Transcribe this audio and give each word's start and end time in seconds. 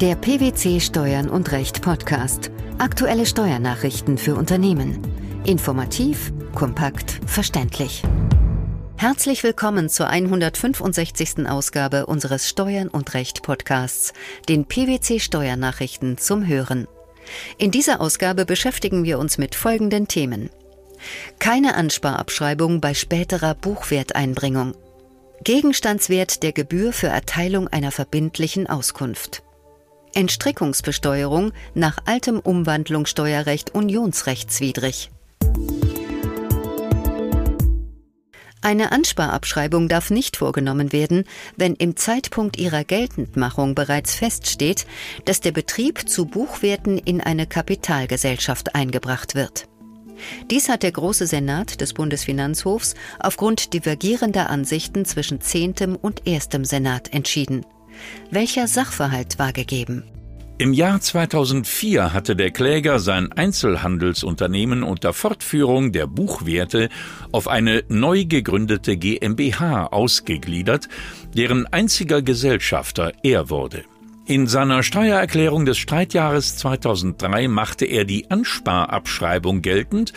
Der 0.00 0.14
PwC 0.14 0.80
Steuern 0.80 1.28
und 1.28 1.52
Recht 1.52 1.82
Podcast. 1.82 2.50
Aktuelle 2.78 3.26
Steuernachrichten 3.26 4.16
für 4.16 4.34
Unternehmen. 4.34 4.98
Informativ, 5.44 6.32
kompakt, 6.54 7.20
verständlich. 7.26 8.02
Herzlich 8.96 9.42
willkommen 9.42 9.90
zur 9.90 10.08
165. 10.08 11.46
Ausgabe 11.46 12.06
unseres 12.06 12.48
Steuern 12.48 12.88
und 12.88 13.12
Recht 13.12 13.42
Podcasts, 13.42 14.14
den 14.48 14.64
PwC 14.64 15.20
Steuernachrichten 15.20 16.16
zum 16.16 16.46
Hören. 16.46 16.88
In 17.58 17.70
dieser 17.70 18.00
Ausgabe 18.00 18.46
beschäftigen 18.46 19.04
wir 19.04 19.18
uns 19.18 19.36
mit 19.36 19.54
folgenden 19.54 20.08
Themen. 20.08 20.48
Keine 21.38 21.74
Ansparabschreibung 21.74 22.80
bei 22.80 22.94
späterer 22.94 23.54
Buchwerteinbringung. 23.54 24.72
Gegenstandswert 25.44 26.42
der 26.42 26.52
Gebühr 26.52 26.94
für 26.94 27.08
Erteilung 27.08 27.68
einer 27.68 27.90
verbindlichen 27.90 28.66
Auskunft. 28.66 29.42
Entstrickungsbesteuerung 30.14 31.52
nach 31.74 31.98
altem 32.04 32.38
Umwandlungssteuerrecht 32.38 33.74
unionsrechtswidrig. 33.74 35.10
Eine 38.62 38.92
Ansparabschreibung 38.92 39.88
darf 39.88 40.10
nicht 40.10 40.36
vorgenommen 40.36 40.92
werden, 40.92 41.24
wenn 41.56 41.74
im 41.74 41.96
Zeitpunkt 41.96 42.58
ihrer 42.58 42.84
Geltendmachung 42.84 43.74
bereits 43.74 44.14
feststeht, 44.14 44.86
dass 45.24 45.40
der 45.40 45.52
Betrieb 45.52 46.08
zu 46.08 46.26
Buchwerten 46.26 46.98
in 46.98 47.22
eine 47.22 47.46
Kapitalgesellschaft 47.46 48.74
eingebracht 48.74 49.34
wird. 49.34 49.66
Dies 50.50 50.68
hat 50.68 50.82
der 50.82 50.92
Große 50.92 51.26
Senat 51.26 51.80
des 51.80 51.94
Bundesfinanzhofs 51.94 52.94
aufgrund 53.18 53.72
divergierender 53.72 54.50
Ansichten 54.50 55.06
zwischen 55.06 55.40
Zehntem 55.40 55.96
und 55.96 56.26
Erstem 56.26 56.66
Senat 56.66 57.14
entschieden. 57.14 57.64
Welcher 58.30 58.66
Sachverhalt 58.66 59.38
war 59.38 59.52
gegeben? 59.52 60.04
Im 60.60 60.74
Jahr 60.74 61.00
2004 61.00 62.12
hatte 62.12 62.36
der 62.36 62.50
Kläger 62.50 62.98
sein 62.98 63.32
Einzelhandelsunternehmen 63.32 64.82
unter 64.82 65.14
Fortführung 65.14 65.90
der 65.90 66.06
Buchwerte 66.06 66.90
auf 67.32 67.48
eine 67.48 67.82
neu 67.88 68.26
gegründete 68.26 68.98
GmbH 68.98 69.86
ausgegliedert, 69.86 70.90
deren 71.34 71.66
einziger 71.66 72.20
Gesellschafter 72.20 73.14
er 73.22 73.48
wurde. 73.48 73.84
In 74.26 74.46
seiner 74.46 74.82
Steuererklärung 74.82 75.64
des 75.64 75.78
Streitjahres 75.78 76.56
2003 76.58 77.48
machte 77.48 77.86
er 77.86 78.04
die 78.04 78.30
Ansparabschreibung 78.30 79.62
geltend, 79.62 80.12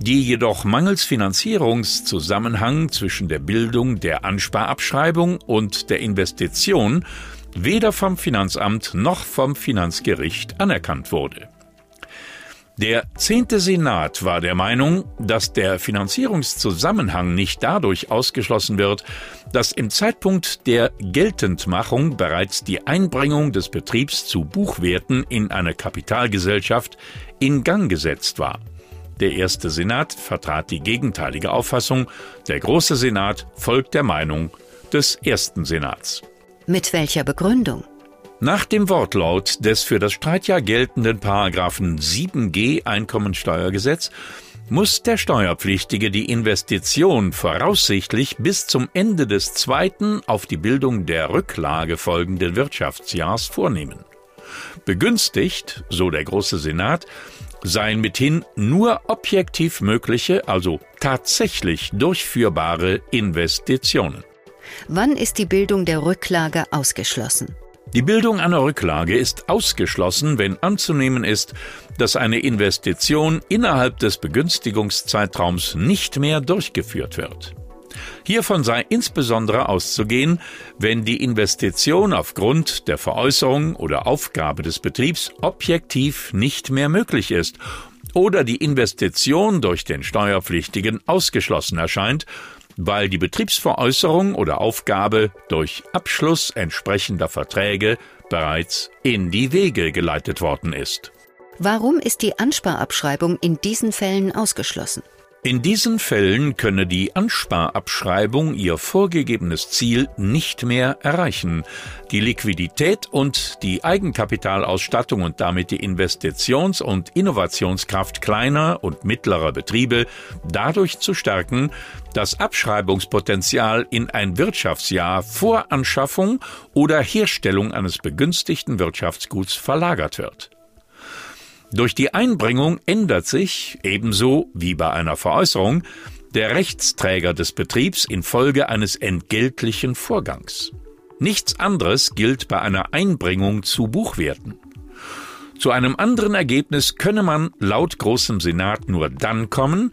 die 0.00 0.22
jedoch 0.22 0.64
mangels 0.64 1.04
Finanzierungszusammenhang 1.04 2.90
zwischen 2.90 3.28
der 3.28 3.38
Bildung 3.38 4.00
der 4.00 4.24
Ansparabschreibung 4.24 5.38
und 5.46 5.90
der 5.90 6.00
Investition 6.00 7.04
weder 7.54 7.92
vom 7.92 8.16
Finanzamt 8.16 8.92
noch 8.94 9.24
vom 9.24 9.56
Finanzgericht 9.56 10.60
anerkannt 10.60 11.12
wurde. 11.12 11.48
Der 12.78 13.04
zehnte 13.16 13.58
Senat 13.58 14.22
war 14.22 14.42
der 14.42 14.54
Meinung, 14.54 15.04
dass 15.18 15.54
der 15.54 15.78
Finanzierungszusammenhang 15.78 17.34
nicht 17.34 17.62
dadurch 17.62 18.10
ausgeschlossen 18.10 18.76
wird, 18.76 19.02
dass 19.50 19.72
im 19.72 19.88
Zeitpunkt 19.88 20.66
der 20.66 20.90
Geltendmachung 21.00 22.18
bereits 22.18 22.64
die 22.64 22.86
Einbringung 22.86 23.52
des 23.52 23.70
Betriebs 23.70 24.26
zu 24.26 24.44
Buchwerten 24.44 25.24
in 25.30 25.50
eine 25.50 25.72
Kapitalgesellschaft 25.72 26.98
in 27.38 27.64
Gang 27.64 27.88
gesetzt 27.88 28.38
war. 28.38 28.60
Der 29.20 29.32
erste 29.32 29.70
Senat 29.70 30.12
vertrat 30.12 30.70
die 30.70 30.80
gegenteilige 30.80 31.50
Auffassung, 31.50 32.06
der 32.48 32.60
große 32.60 32.96
Senat 32.96 33.46
folgt 33.54 33.94
der 33.94 34.02
Meinung 34.02 34.50
des 34.92 35.16
ersten 35.16 35.64
Senats. 35.64 36.22
Mit 36.66 36.92
welcher 36.92 37.24
Begründung? 37.24 37.84
Nach 38.40 38.66
dem 38.66 38.90
Wortlaut 38.90 39.64
des 39.64 39.82
für 39.82 39.98
das 39.98 40.12
Streitjahr 40.12 40.60
geltenden 40.60 41.20
Paragraphen 41.20 41.98
7g 41.98 42.84
Einkommensteuergesetz 42.84 44.10
muss 44.68 45.02
der 45.02 45.16
Steuerpflichtige 45.16 46.10
die 46.10 46.30
Investition 46.30 47.32
voraussichtlich 47.32 48.36
bis 48.38 48.66
zum 48.66 48.88
Ende 48.92 49.26
des 49.26 49.54
zweiten 49.54 50.20
auf 50.26 50.44
die 50.44 50.58
Bildung 50.58 51.06
der 51.06 51.30
Rücklage 51.30 51.96
folgenden 51.96 52.56
Wirtschaftsjahrs 52.56 53.46
vornehmen. 53.46 54.00
Begünstigt, 54.84 55.84
so 55.88 56.10
der 56.10 56.24
Große 56.24 56.58
Senat, 56.58 57.06
seien 57.62 58.00
mithin 58.00 58.44
nur 58.54 59.00
objektiv 59.06 59.80
mögliche, 59.80 60.46
also 60.48 60.80
tatsächlich 61.00 61.90
durchführbare 61.92 63.00
Investitionen. 63.10 64.24
Wann 64.88 65.12
ist 65.12 65.38
die 65.38 65.46
Bildung 65.46 65.84
der 65.84 66.02
Rücklage 66.04 66.64
ausgeschlossen? 66.70 67.54
Die 67.94 68.02
Bildung 68.02 68.40
einer 68.40 68.62
Rücklage 68.62 69.16
ist 69.16 69.48
ausgeschlossen, 69.48 70.38
wenn 70.38 70.62
anzunehmen 70.62 71.24
ist, 71.24 71.54
dass 71.98 72.16
eine 72.16 72.40
Investition 72.40 73.40
innerhalb 73.48 73.98
des 73.98 74.18
Begünstigungszeitraums 74.18 75.76
nicht 75.76 76.18
mehr 76.18 76.40
durchgeführt 76.40 77.16
wird. 77.16 77.54
Hiervon 78.24 78.64
sei 78.64 78.84
insbesondere 78.88 79.68
auszugehen, 79.68 80.40
wenn 80.78 81.04
die 81.04 81.22
Investition 81.22 82.12
aufgrund 82.12 82.88
der 82.88 82.98
Veräußerung 82.98 83.76
oder 83.76 84.06
Aufgabe 84.06 84.62
des 84.62 84.78
Betriebs 84.78 85.30
objektiv 85.40 86.32
nicht 86.32 86.70
mehr 86.70 86.88
möglich 86.88 87.30
ist 87.30 87.58
oder 88.14 88.44
die 88.44 88.56
Investition 88.56 89.60
durch 89.60 89.84
den 89.84 90.02
Steuerpflichtigen 90.02 91.00
ausgeschlossen 91.06 91.78
erscheint 91.78 92.26
weil 92.76 93.08
die 93.08 93.18
Betriebsveräußerung 93.18 94.34
oder 94.34 94.60
Aufgabe 94.60 95.30
durch 95.48 95.82
Abschluss 95.92 96.50
entsprechender 96.50 97.28
Verträge 97.28 97.98
bereits 98.28 98.90
in 99.02 99.30
die 99.30 99.52
Wege 99.52 99.92
geleitet 99.92 100.40
worden 100.40 100.72
ist. 100.72 101.12
Warum 101.58 101.98
ist 101.98 102.20
die 102.22 102.38
Ansparabschreibung 102.38 103.38
in 103.40 103.58
diesen 103.60 103.92
Fällen 103.92 104.34
ausgeschlossen? 104.34 105.02
In 105.46 105.62
diesen 105.62 106.00
Fällen 106.00 106.56
könne 106.56 106.88
die 106.88 107.14
Ansparabschreibung 107.14 108.54
ihr 108.54 108.78
vorgegebenes 108.78 109.70
Ziel 109.70 110.08
nicht 110.16 110.64
mehr 110.64 110.98
erreichen, 111.02 111.62
die 112.10 112.18
Liquidität 112.18 113.06
und 113.12 113.62
die 113.62 113.84
Eigenkapitalausstattung 113.84 115.22
und 115.22 115.40
damit 115.40 115.70
die 115.70 115.86
Investitions- 115.86 116.82
und 116.82 117.10
Innovationskraft 117.10 118.20
kleiner 118.22 118.82
und 118.82 119.04
mittlerer 119.04 119.52
Betriebe 119.52 120.06
dadurch 120.50 120.98
zu 120.98 121.14
stärken, 121.14 121.70
das 122.12 122.40
Abschreibungspotenzial 122.40 123.86
in 123.88 124.10
ein 124.10 124.38
Wirtschaftsjahr 124.38 125.22
vor 125.22 125.70
Anschaffung 125.70 126.40
oder 126.74 127.00
Herstellung 127.00 127.70
eines 127.70 127.98
begünstigten 127.98 128.80
Wirtschaftsguts 128.80 129.54
verlagert 129.54 130.18
wird. 130.18 130.55
Durch 131.72 131.94
die 131.94 132.14
Einbringung 132.14 132.80
ändert 132.86 133.26
sich, 133.26 133.78
ebenso 133.82 134.50
wie 134.54 134.74
bei 134.74 134.90
einer 134.90 135.16
Veräußerung, 135.16 135.82
der 136.34 136.54
Rechtsträger 136.54 137.34
des 137.34 137.52
Betriebs 137.52 138.04
infolge 138.04 138.68
eines 138.68 138.96
entgeltlichen 138.96 139.94
Vorgangs. 139.94 140.72
Nichts 141.18 141.58
anderes 141.58 142.14
gilt 142.14 142.48
bei 142.48 142.60
einer 142.60 142.92
Einbringung 142.92 143.62
zu 143.62 143.88
Buchwerten. 143.88 144.58
Zu 145.58 145.70
einem 145.70 145.96
anderen 145.96 146.34
Ergebnis 146.34 146.96
könne 146.96 147.22
man 147.22 147.50
laut 147.58 147.98
Großem 147.98 148.40
Senat 148.40 148.88
nur 148.88 149.08
dann 149.08 149.48
kommen, 149.48 149.92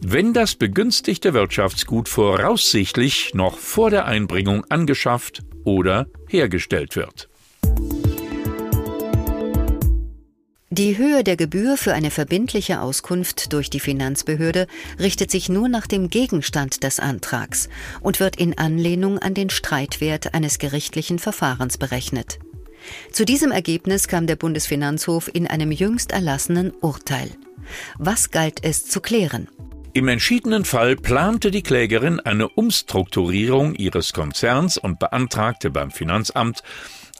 wenn 0.00 0.32
das 0.32 0.54
begünstigte 0.54 1.34
Wirtschaftsgut 1.34 2.08
voraussichtlich 2.08 3.34
noch 3.34 3.58
vor 3.58 3.90
der 3.90 4.06
Einbringung 4.06 4.64
angeschafft 4.68 5.42
oder 5.64 6.06
hergestellt 6.28 6.96
wird. 6.96 7.29
Die 10.72 10.96
Höhe 10.96 11.24
der 11.24 11.36
Gebühr 11.36 11.76
für 11.76 11.94
eine 11.94 12.12
verbindliche 12.12 12.80
Auskunft 12.80 13.52
durch 13.52 13.70
die 13.70 13.80
Finanzbehörde 13.80 14.68
richtet 15.00 15.28
sich 15.28 15.48
nur 15.48 15.68
nach 15.68 15.88
dem 15.88 16.10
Gegenstand 16.10 16.84
des 16.84 17.00
Antrags 17.00 17.68
und 18.00 18.20
wird 18.20 18.36
in 18.36 18.56
Anlehnung 18.56 19.18
an 19.18 19.34
den 19.34 19.50
Streitwert 19.50 20.32
eines 20.32 20.60
gerichtlichen 20.60 21.18
Verfahrens 21.18 21.76
berechnet. 21.76 22.38
Zu 23.10 23.24
diesem 23.24 23.50
Ergebnis 23.50 24.06
kam 24.06 24.28
der 24.28 24.36
Bundesfinanzhof 24.36 25.28
in 25.34 25.48
einem 25.48 25.72
jüngst 25.72 26.12
erlassenen 26.12 26.70
Urteil. 26.70 27.32
Was 27.98 28.30
galt 28.30 28.62
es 28.62 28.86
zu 28.86 29.00
klären? 29.00 29.48
Im 29.92 30.06
entschiedenen 30.06 30.64
Fall 30.64 30.94
plante 30.94 31.50
die 31.50 31.62
Klägerin 31.62 32.20
eine 32.20 32.48
Umstrukturierung 32.48 33.74
ihres 33.74 34.12
Konzerns 34.12 34.78
und 34.78 35.00
beantragte 35.00 35.70
beim 35.70 35.90
Finanzamt 35.90 36.62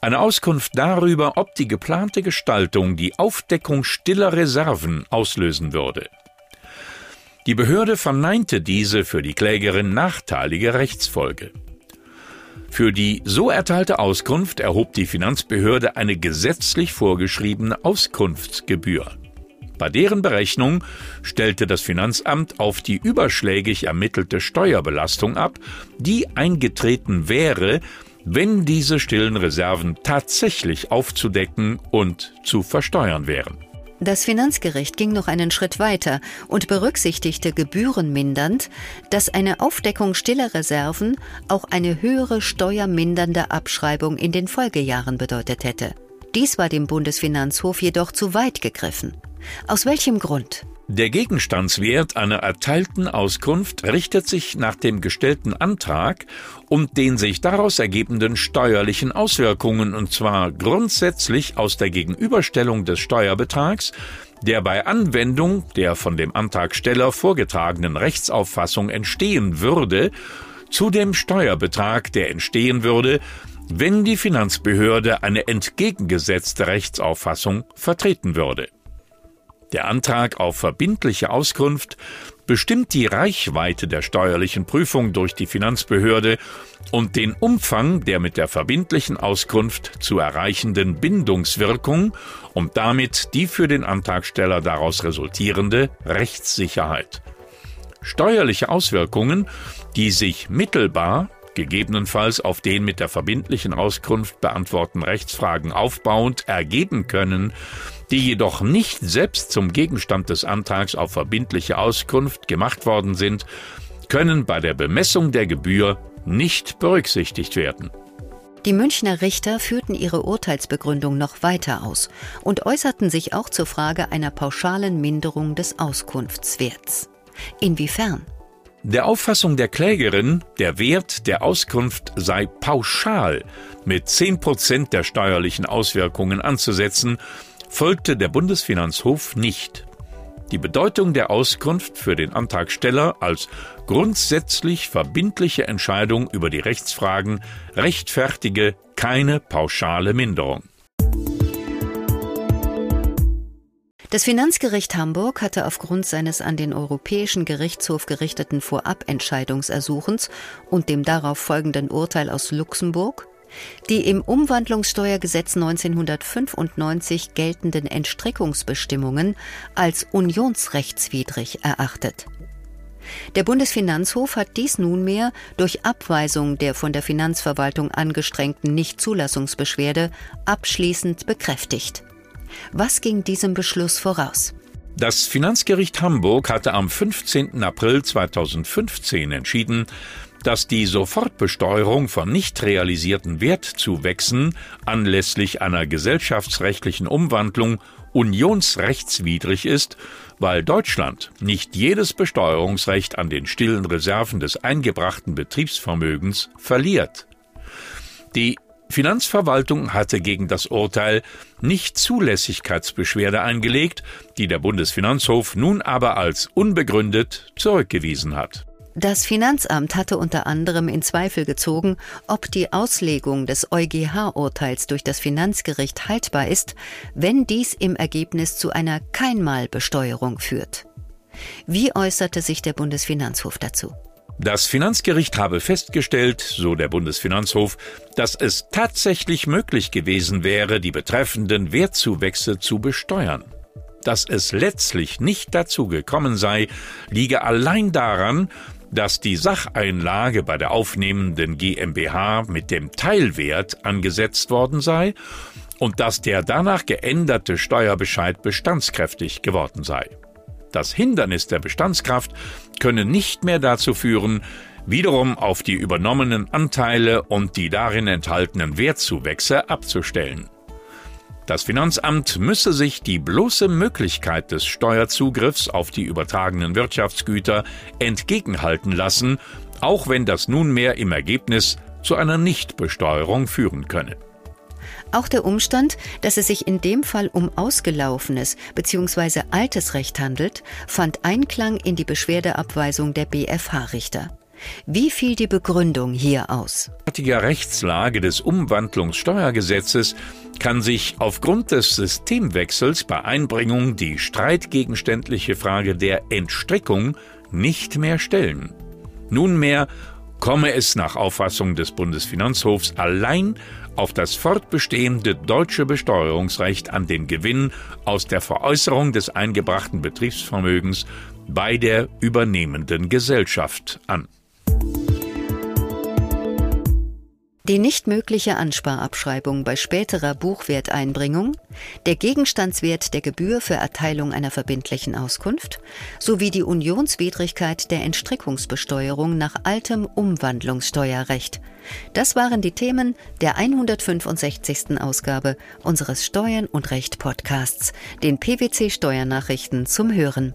eine 0.00 0.18
Auskunft 0.18 0.72
darüber, 0.74 1.36
ob 1.36 1.54
die 1.54 1.68
geplante 1.68 2.22
Gestaltung 2.22 2.96
die 2.96 3.18
Aufdeckung 3.18 3.84
stiller 3.84 4.32
Reserven 4.32 5.04
auslösen 5.10 5.72
würde. 5.72 6.08
Die 7.46 7.54
Behörde 7.54 7.96
verneinte 7.96 8.60
diese 8.60 9.04
für 9.04 9.22
die 9.22 9.34
Klägerin 9.34 9.94
nachteilige 9.94 10.74
Rechtsfolge. 10.74 11.52
Für 12.70 12.92
die 12.92 13.22
so 13.24 13.50
erteilte 13.50 13.98
Auskunft 13.98 14.60
erhob 14.60 14.92
die 14.92 15.06
Finanzbehörde 15.06 15.96
eine 15.96 16.16
gesetzlich 16.16 16.92
vorgeschriebene 16.92 17.84
Auskunftsgebühr. 17.84 19.10
Bei 19.76 19.88
deren 19.88 20.20
Berechnung 20.20 20.84
stellte 21.22 21.66
das 21.66 21.80
Finanzamt 21.80 22.60
auf 22.60 22.82
die 22.82 23.00
überschlägig 23.02 23.84
ermittelte 23.84 24.40
Steuerbelastung 24.40 25.38
ab, 25.38 25.58
die 25.98 26.28
eingetreten 26.36 27.30
wäre, 27.30 27.80
wenn 28.32 28.64
diese 28.64 29.00
stillen 29.00 29.36
Reserven 29.36 29.98
tatsächlich 30.04 30.92
aufzudecken 30.92 31.80
und 31.90 32.32
zu 32.44 32.62
versteuern 32.62 33.26
wären. 33.26 33.58
Das 33.98 34.24
Finanzgericht 34.24 34.96
ging 34.96 35.12
noch 35.12 35.26
einen 35.26 35.50
Schritt 35.50 35.80
weiter 35.80 36.20
und 36.46 36.68
berücksichtigte 36.68 37.52
gebührenmindernd, 37.52 38.70
dass 39.10 39.28
eine 39.28 39.58
Aufdeckung 39.60 40.14
stiller 40.14 40.54
Reserven 40.54 41.16
auch 41.48 41.64
eine 41.64 42.00
höhere 42.00 42.40
steuermindernde 42.40 43.50
Abschreibung 43.50 44.16
in 44.16 44.30
den 44.30 44.46
Folgejahren 44.46 45.18
bedeutet 45.18 45.64
hätte. 45.64 45.94
Dies 46.36 46.56
war 46.56 46.68
dem 46.68 46.86
Bundesfinanzhof 46.86 47.82
jedoch 47.82 48.12
zu 48.12 48.32
weit 48.32 48.62
gegriffen. 48.62 49.14
Aus 49.66 49.86
welchem 49.86 50.20
Grund? 50.20 50.64
Der 50.92 51.08
Gegenstandswert 51.08 52.16
einer 52.16 52.38
erteilten 52.38 53.06
Auskunft 53.06 53.84
richtet 53.84 54.26
sich 54.26 54.56
nach 54.56 54.74
dem 54.74 55.00
gestellten 55.00 55.54
Antrag 55.54 56.26
und 56.68 56.96
den 56.96 57.16
sich 57.16 57.40
daraus 57.40 57.78
ergebenden 57.78 58.34
steuerlichen 58.34 59.12
Auswirkungen, 59.12 59.94
und 59.94 60.12
zwar 60.12 60.50
grundsätzlich 60.50 61.56
aus 61.56 61.76
der 61.76 61.90
Gegenüberstellung 61.90 62.84
des 62.84 62.98
Steuerbetrags, 62.98 63.92
der 64.42 64.62
bei 64.62 64.84
Anwendung 64.84 65.62
der 65.76 65.94
von 65.94 66.16
dem 66.16 66.34
Antragsteller 66.34 67.12
vorgetragenen 67.12 67.96
Rechtsauffassung 67.96 68.90
entstehen 68.90 69.60
würde, 69.60 70.10
zu 70.70 70.90
dem 70.90 71.14
Steuerbetrag, 71.14 72.10
der 72.10 72.32
entstehen 72.32 72.82
würde, 72.82 73.20
wenn 73.68 74.02
die 74.02 74.16
Finanzbehörde 74.16 75.22
eine 75.22 75.46
entgegengesetzte 75.46 76.66
Rechtsauffassung 76.66 77.62
vertreten 77.76 78.34
würde. 78.34 78.66
Der 79.72 79.86
Antrag 79.86 80.40
auf 80.40 80.56
verbindliche 80.56 81.30
Auskunft 81.30 81.96
bestimmt 82.46 82.92
die 82.92 83.06
Reichweite 83.06 83.86
der 83.86 84.02
steuerlichen 84.02 84.64
Prüfung 84.64 85.12
durch 85.12 85.34
die 85.34 85.46
Finanzbehörde 85.46 86.38
und 86.90 87.14
den 87.14 87.36
Umfang 87.38 88.04
der 88.04 88.18
mit 88.18 88.36
der 88.36 88.48
verbindlichen 88.48 89.16
Auskunft 89.16 90.02
zu 90.02 90.18
erreichenden 90.18 90.96
Bindungswirkung 90.96 92.16
und 92.52 92.76
damit 92.76 93.28
die 93.34 93.46
für 93.46 93.68
den 93.68 93.84
Antragsteller 93.84 94.60
daraus 94.60 95.04
resultierende 95.04 95.90
Rechtssicherheit. 96.04 97.22
Steuerliche 98.02 98.70
Auswirkungen, 98.70 99.46
die 99.94 100.10
sich 100.10 100.50
mittelbar 100.50 101.28
gegebenenfalls 101.54 102.40
auf 102.40 102.60
den 102.60 102.84
mit 102.84 103.00
der 103.00 103.08
verbindlichen 103.08 103.74
Auskunft 103.74 104.40
beantworteten 104.40 105.02
Rechtsfragen 105.02 105.72
aufbauend 105.72 106.48
ergeben 106.48 107.06
können, 107.06 107.52
die 108.10 108.18
jedoch 108.18 108.60
nicht 108.60 108.98
selbst 109.00 109.52
zum 109.52 109.72
Gegenstand 109.72 110.30
des 110.30 110.44
Antrags 110.44 110.94
auf 110.94 111.12
verbindliche 111.12 111.78
Auskunft 111.78 112.48
gemacht 112.48 112.86
worden 112.86 113.14
sind, 113.14 113.46
können 114.08 114.44
bei 114.44 114.60
der 114.60 114.74
Bemessung 114.74 115.30
der 115.30 115.46
Gebühr 115.46 115.98
nicht 116.24 116.78
berücksichtigt 116.78 117.56
werden. 117.56 117.90
Die 118.66 118.72
Münchner 118.74 119.22
Richter 119.22 119.58
führten 119.58 119.94
ihre 119.94 120.22
Urteilsbegründung 120.22 121.16
noch 121.16 121.42
weiter 121.42 121.82
aus 121.82 122.10
und 122.42 122.66
äußerten 122.66 123.08
sich 123.08 123.32
auch 123.32 123.48
zur 123.48 123.64
Frage 123.64 124.12
einer 124.12 124.30
pauschalen 124.30 125.00
Minderung 125.00 125.54
des 125.54 125.78
Auskunftswerts. 125.78 127.08
Inwiefern? 127.60 128.26
Der 128.82 129.06
Auffassung 129.06 129.56
der 129.56 129.68
Klägerin, 129.68 130.42
der 130.58 130.78
Wert 130.78 131.26
der 131.26 131.42
Auskunft 131.42 132.12
sei 132.16 132.46
pauschal 132.46 133.44
mit 133.84 134.08
10 134.08 134.40
Prozent 134.40 134.92
der 134.92 135.04
steuerlichen 135.04 135.64
Auswirkungen 135.64 136.40
anzusetzen, 136.40 137.18
folgte 137.70 138.16
der 138.16 138.28
Bundesfinanzhof 138.28 139.36
nicht. 139.36 139.86
Die 140.50 140.58
Bedeutung 140.58 141.14
der 141.14 141.30
Auskunft 141.30 141.96
für 141.96 142.16
den 142.16 142.32
Antragsteller 142.32 143.16
als 143.20 143.48
grundsätzlich 143.86 144.88
verbindliche 144.88 145.68
Entscheidung 145.68 146.28
über 146.30 146.50
die 146.50 146.58
Rechtsfragen 146.58 147.40
rechtfertige 147.76 148.74
keine 148.96 149.40
pauschale 149.40 150.12
Minderung. 150.12 150.64
Das 154.10 154.24
Finanzgericht 154.24 154.96
Hamburg 154.96 155.40
hatte 155.40 155.66
aufgrund 155.66 156.04
seines 156.04 156.40
an 156.40 156.56
den 156.56 156.72
Europäischen 156.72 157.44
Gerichtshof 157.44 158.06
gerichteten 158.06 158.60
Vorabentscheidungsersuchens 158.60 160.30
und 160.68 160.88
dem 160.88 161.04
darauf 161.04 161.38
folgenden 161.38 161.88
Urteil 161.92 162.28
aus 162.28 162.50
Luxemburg 162.50 163.29
die 163.88 164.06
im 164.08 164.20
Umwandlungssteuergesetz 164.20 165.56
1995 165.56 167.34
geltenden 167.34 167.86
Entstrickungsbestimmungen 167.86 169.36
als 169.74 170.06
unionsrechtswidrig 170.12 171.64
erachtet. 171.64 172.26
Der 173.34 173.44
Bundesfinanzhof 173.44 174.36
hat 174.36 174.56
dies 174.56 174.78
nunmehr 174.78 175.32
durch 175.56 175.84
Abweisung 175.84 176.58
der 176.58 176.74
von 176.74 176.92
der 176.92 177.02
Finanzverwaltung 177.02 177.90
angestrengten 177.90 178.74
Nichtzulassungsbeschwerde 178.74 180.10
abschließend 180.44 181.26
bekräftigt. 181.26 182.02
Was 182.72 183.00
ging 183.00 183.24
diesem 183.24 183.54
Beschluss 183.54 183.98
voraus? 183.98 184.54
Das 184.96 185.24
Finanzgericht 185.24 186.02
Hamburg 186.02 186.50
hatte 186.50 186.74
am 186.74 186.90
15. 186.90 187.62
April 187.62 188.02
2015 188.02 189.32
entschieden, 189.32 189.86
dass 190.42 190.66
die 190.66 190.86
Sofortbesteuerung 190.86 192.08
von 192.08 192.30
nicht 192.30 192.62
realisierten 192.62 193.40
Wertzuwächsen 193.40 194.54
anlässlich 194.86 195.62
einer 195.62 195.86
gesellschaftsrechtlichen 195.86 197.06
Umwandlung 197.06 197.80
unionsrechtswidrig 198.12 199.66
ist, 199.66 199.96
weil 200.38 200.62
Deutschland 200.62 201.30
nicht 201.40 201.76
jedes 201.76 202.12
Besteuerungsrecht 202.12 203.18
an 203.18 203.30
den 203.30 203.46
stillen 203.46 203.84
Reserven 203.84 204.40
des 204.40 204.56
eingebrachten 204.56 205.34
Betriebsvermögens 205.34 206.50
verliert. 206.56 207.26
Die 208.34 208.56
Finanzverwaltung 208.88 209.94
hatte 209.94 210.20
gegen 210.20 210.48
das 210.48 210.66
Urteil 210.66 211.22
nicht 211.60 211.96
Zulässigkeitsbeschwerde 211.96 213.40
eingelegt, 213.40 214.02
die 214.36 214.48
der 214.48 214.58
Bundesfinanzhof 214.58 215.54
nun 215.54 215.80
aber 215.80 216.16
als 216.16 216.48
unbegründet 216.54 217.52
zurückgewiesen 217.56 218.34
hat. 218.34 218.66
Das 218.96 219.24
Finanzamt 219.24 219.94
hatte 219.94 220.18
unter 220.18 220.46
anderem 220.46 220.88
in 220.88 221.00
Zweifel 221.00 221.44
gezogen, 221.44 221.96
ob 222.26 222.50
die 222.50 222.72
Auslegung 222.72 223.46
des 223.46 223.70
EuGH-Urteils 223.70 224.88
durch 224.88 225.04
das 225.04 225.20
Finanzgericht 225.20 226.08
haltbar 226.08 226.48
ist, 226.48 226.74
wenn 227.14 227.46
dies 227.46 227.72
im 227.72 227.94
Ergebnis 227.94 228.56
zu 228.56 228.70
einer 228.70 228.98
Keinmalbesteuerung 229.12 230.40
führt. 230.40 230.86
Wie 231.66 231.94
äußerte 231.94 232.42
sich 232.42 232.62
der 232.62 232.72
Bundesfinanzhof 232.72 233.58
dazu? 233.58 233.94
Das 234.40 234.66
Finanzgericht 234.66 235.36
habe 235.36 235.60
festgestellt, 235.60 236.40
so 236.40 236.74
der 236.74 236.88
Bundesfinanzhof, 236.88 237.76
dass 238.16 238.34
es 238.34 238.66
tatsächlich 238.72 239.46
möglich 239.46 239.90
gewesen 239.90 240.42
wäre, 240.42 240.80
die 240.80 240.90
betreffenden 240.90 241.72
Wertzuwächse 241.72 242.58
zu 242.58 242.78
besteuern. 242.78 243.44
Dass 244.02 244.24
es 244.26 244.52
letztlich 244.52 245.20
nicht 245.20 245.54
dazu 245.54 245.88
gekommen 245.88 246.38
sei, 246.38 246.68
liege 247.10 247.42
allein 247.42 247.92
daran, 247.92 248.48
dass 248.90 249.20
die 249.20 249.36
Sacheinlage 249.36 250.42
bei 250.42 250.58
der 250.58 250.70
aufnehmenden 250.70 251.58
GmbH 251.58 252.44
mit 252.48 252.70
dem 252.70 252.90
Teilwert 252.92 253.84
angesetzt 253.84 254.50
worden 254.50 254.80
sei 254.80 255.14
und 255.78 256.00
dass 256.00 256.20
der 256.20 256.42
danach 256.42 256.86
geänderte 256.86 257.56
Steuerbescheid 257.56 258.42
bestandskräftig 258.42 259.42
geworden 259.42 259.82
sei. 259.84 260.08
Das 260.72 260.92
Hindernis 260.92 261.46
der 261.46 261.58
Bestandskraft 261.58 262.32
könne 262.78 263.04
nicht 263.04 263.44
mehr 263.44 263.58
dazu 263.58 263.94
führen, 263.94 264.42
wiederum 264.86 265.36
auf 265.36 265.62
die 265.62 265.74
übernommenen 265.74 266.52
Anteile 266.52 267.22
und 267.22 267.56
die 267.56 267.70
darin 267.70 268.06
enthaltenen 268.06 268.78
Wertzuwächse 268.78 269.68
abzustellen. 269.68 270.48
Das 271.46 271.62
Finanzamt 271.62 272.38
müsse 272.38 272.72
sich 272.72 273.02
die 273.02 273.18
bloße 273.18 273.68
Möglichkeit 273.68 274.52
des 274.52 274.64
Steuerzugriffs 274.64 275.68
auf 275.68 275.90
die 275.90 276.04
übertragenen 276.04 276.74
Wirtschaftsgüter 276.74 277.64
entgegenhalten 277.98 278.92
lassen, 278.92 279.38
auch 279.80 280.08
wenn 280.08 280.26
das 280.26 280.48
nunmehr 280.48 280.96
im 280.96 281.12
Ergebnis 281.12 281.76
zu 282.02 282.14
einer 282.14 282.38
Nichtbesteuerung 282.38 283.46
führen 283.46 283.88
könne. 283.88 284.16
Auch 285.12 285.28
der 285.28 285.44
Umstand, 285.44 285.98
dass 286.20 286.36
es 286.36 286.46
sich 286.46 286.66
in 286.66 286.80
dem 286.80 287.02
Fall 287.02 287.28
um 287.32 287.50
ausgelaufenes 287.56 288.56
bzw. 288.74 289.42
altes 289.50 289.94
Recht 289.94 290.20
handelt, 290.20 290.62
fand 290.86 291.24
Einklang 291.24 291.76
in 291.78 291.96
die 291.96 292.04
Beschwerdeabweisung 292.04 293.12
der 293.12 293.24
BFH-Richter. 293.24 294.39
Wie 294.86 295.10
fiel 295.10 295.36
die 295.36 295.46
Begründung 295.46 296.12
hier 296.12 296.50
aus? 296.50 296.90
Die 297.16 297.32
Rechtslage 297.32 298.20
des 298.20 298.40
Umwandlungssteuergesetzes 298.40 300.14
kann 300.58 300.82
sich 300.82 301.16
aufgrund 301.18 301.70
des 301.70 301.96
Systemwechsels 301.96 303.04
bei 303.04 303.24
Einbringung 303.24 303.96
die 303.96 304.18
streitgegenständliche 304.18 305.56
Frage 305.56 305.96
der 305.96 306.22
Entstrickung 306.30 307.16
nicht 307.50 307.98
mehr 307.98 308.18
stellen. 308.18 308.74
Nunmehr 309.30 309.88
komme 310.40 310.72
es 310.72 310.96
nach 310.96 311.16
Auffassung 311.16 311.74
des 311.74 311.92
Bundesfinanzhofs 311.92 312.94
allein 312.96 313.56
auf 313.96 314.12
das 314.12 314.34
fortbestehende 314.34 315.34
deutsche 315.34 315.84
Besteuerungsrecht 315.84 316.90
an 316.90 317.06
den 317.06 317.26
Gewinn 317.26 317.70
aus 318.04 318.26
der 318.26 318.40
Veräußerung 318.40 319.12
des 319.12 319.28
eingebrachten 319.28 320.00
Betriebsvermögens 320.00 321.06
bei 321.46 321.76
der 321.76 322.08
übernehmenden 322.20 323.08
Gesellschaft 323.08 324.00
an. 324.06 324.28
Die 327.68 327.78
nicht 327.78 328.06
mögliche 328.06 328.56
Ansparabschreibung 328.56 329.64
bei 329.64 329.76
späterer 329.76 330.34
Buchwerteinbringung, 330.34 331.56
der 332.06 332.16
Gegenstandswert 332.16 333.12
der 333.12 333.20
Gebühr 333.20 333.60
für 333.60 333.74
Erteilung 333.74 334.32
einer 334.32 334.50
verbindlichen 334.50 335.14
Auskunft 335.14 335.78
sowie 336.18 336.50
die 336.50 336.62
Unionswidrigkeit 336.62 337.90
der 337.90 338.02
Entstrickungsbesteuerung 338.02 339.36
nach 339.36 339.56
altem 339.64 340.06
Umwandlungssteuerrecht. 340.06 341.60
Das 342.14 342.36
waren 342.36 342.60
die 342.60 342.72
Themen 342.72 343.14
der 343.40 343.56
165. 343.56 345.00
Ausgabe 345.00 345.56
unseres 345.82 346.24
Steuern 346.24 346.66
und 346.66 346.90
Recht 346.90 347.18
Podcasts, 347.18 347.92
den 348.22 348.38
PwC 348.38 348.90
Steuernachrichten 348.90 349.86
zum 349.86 350.12
Hören. 350.12 350.54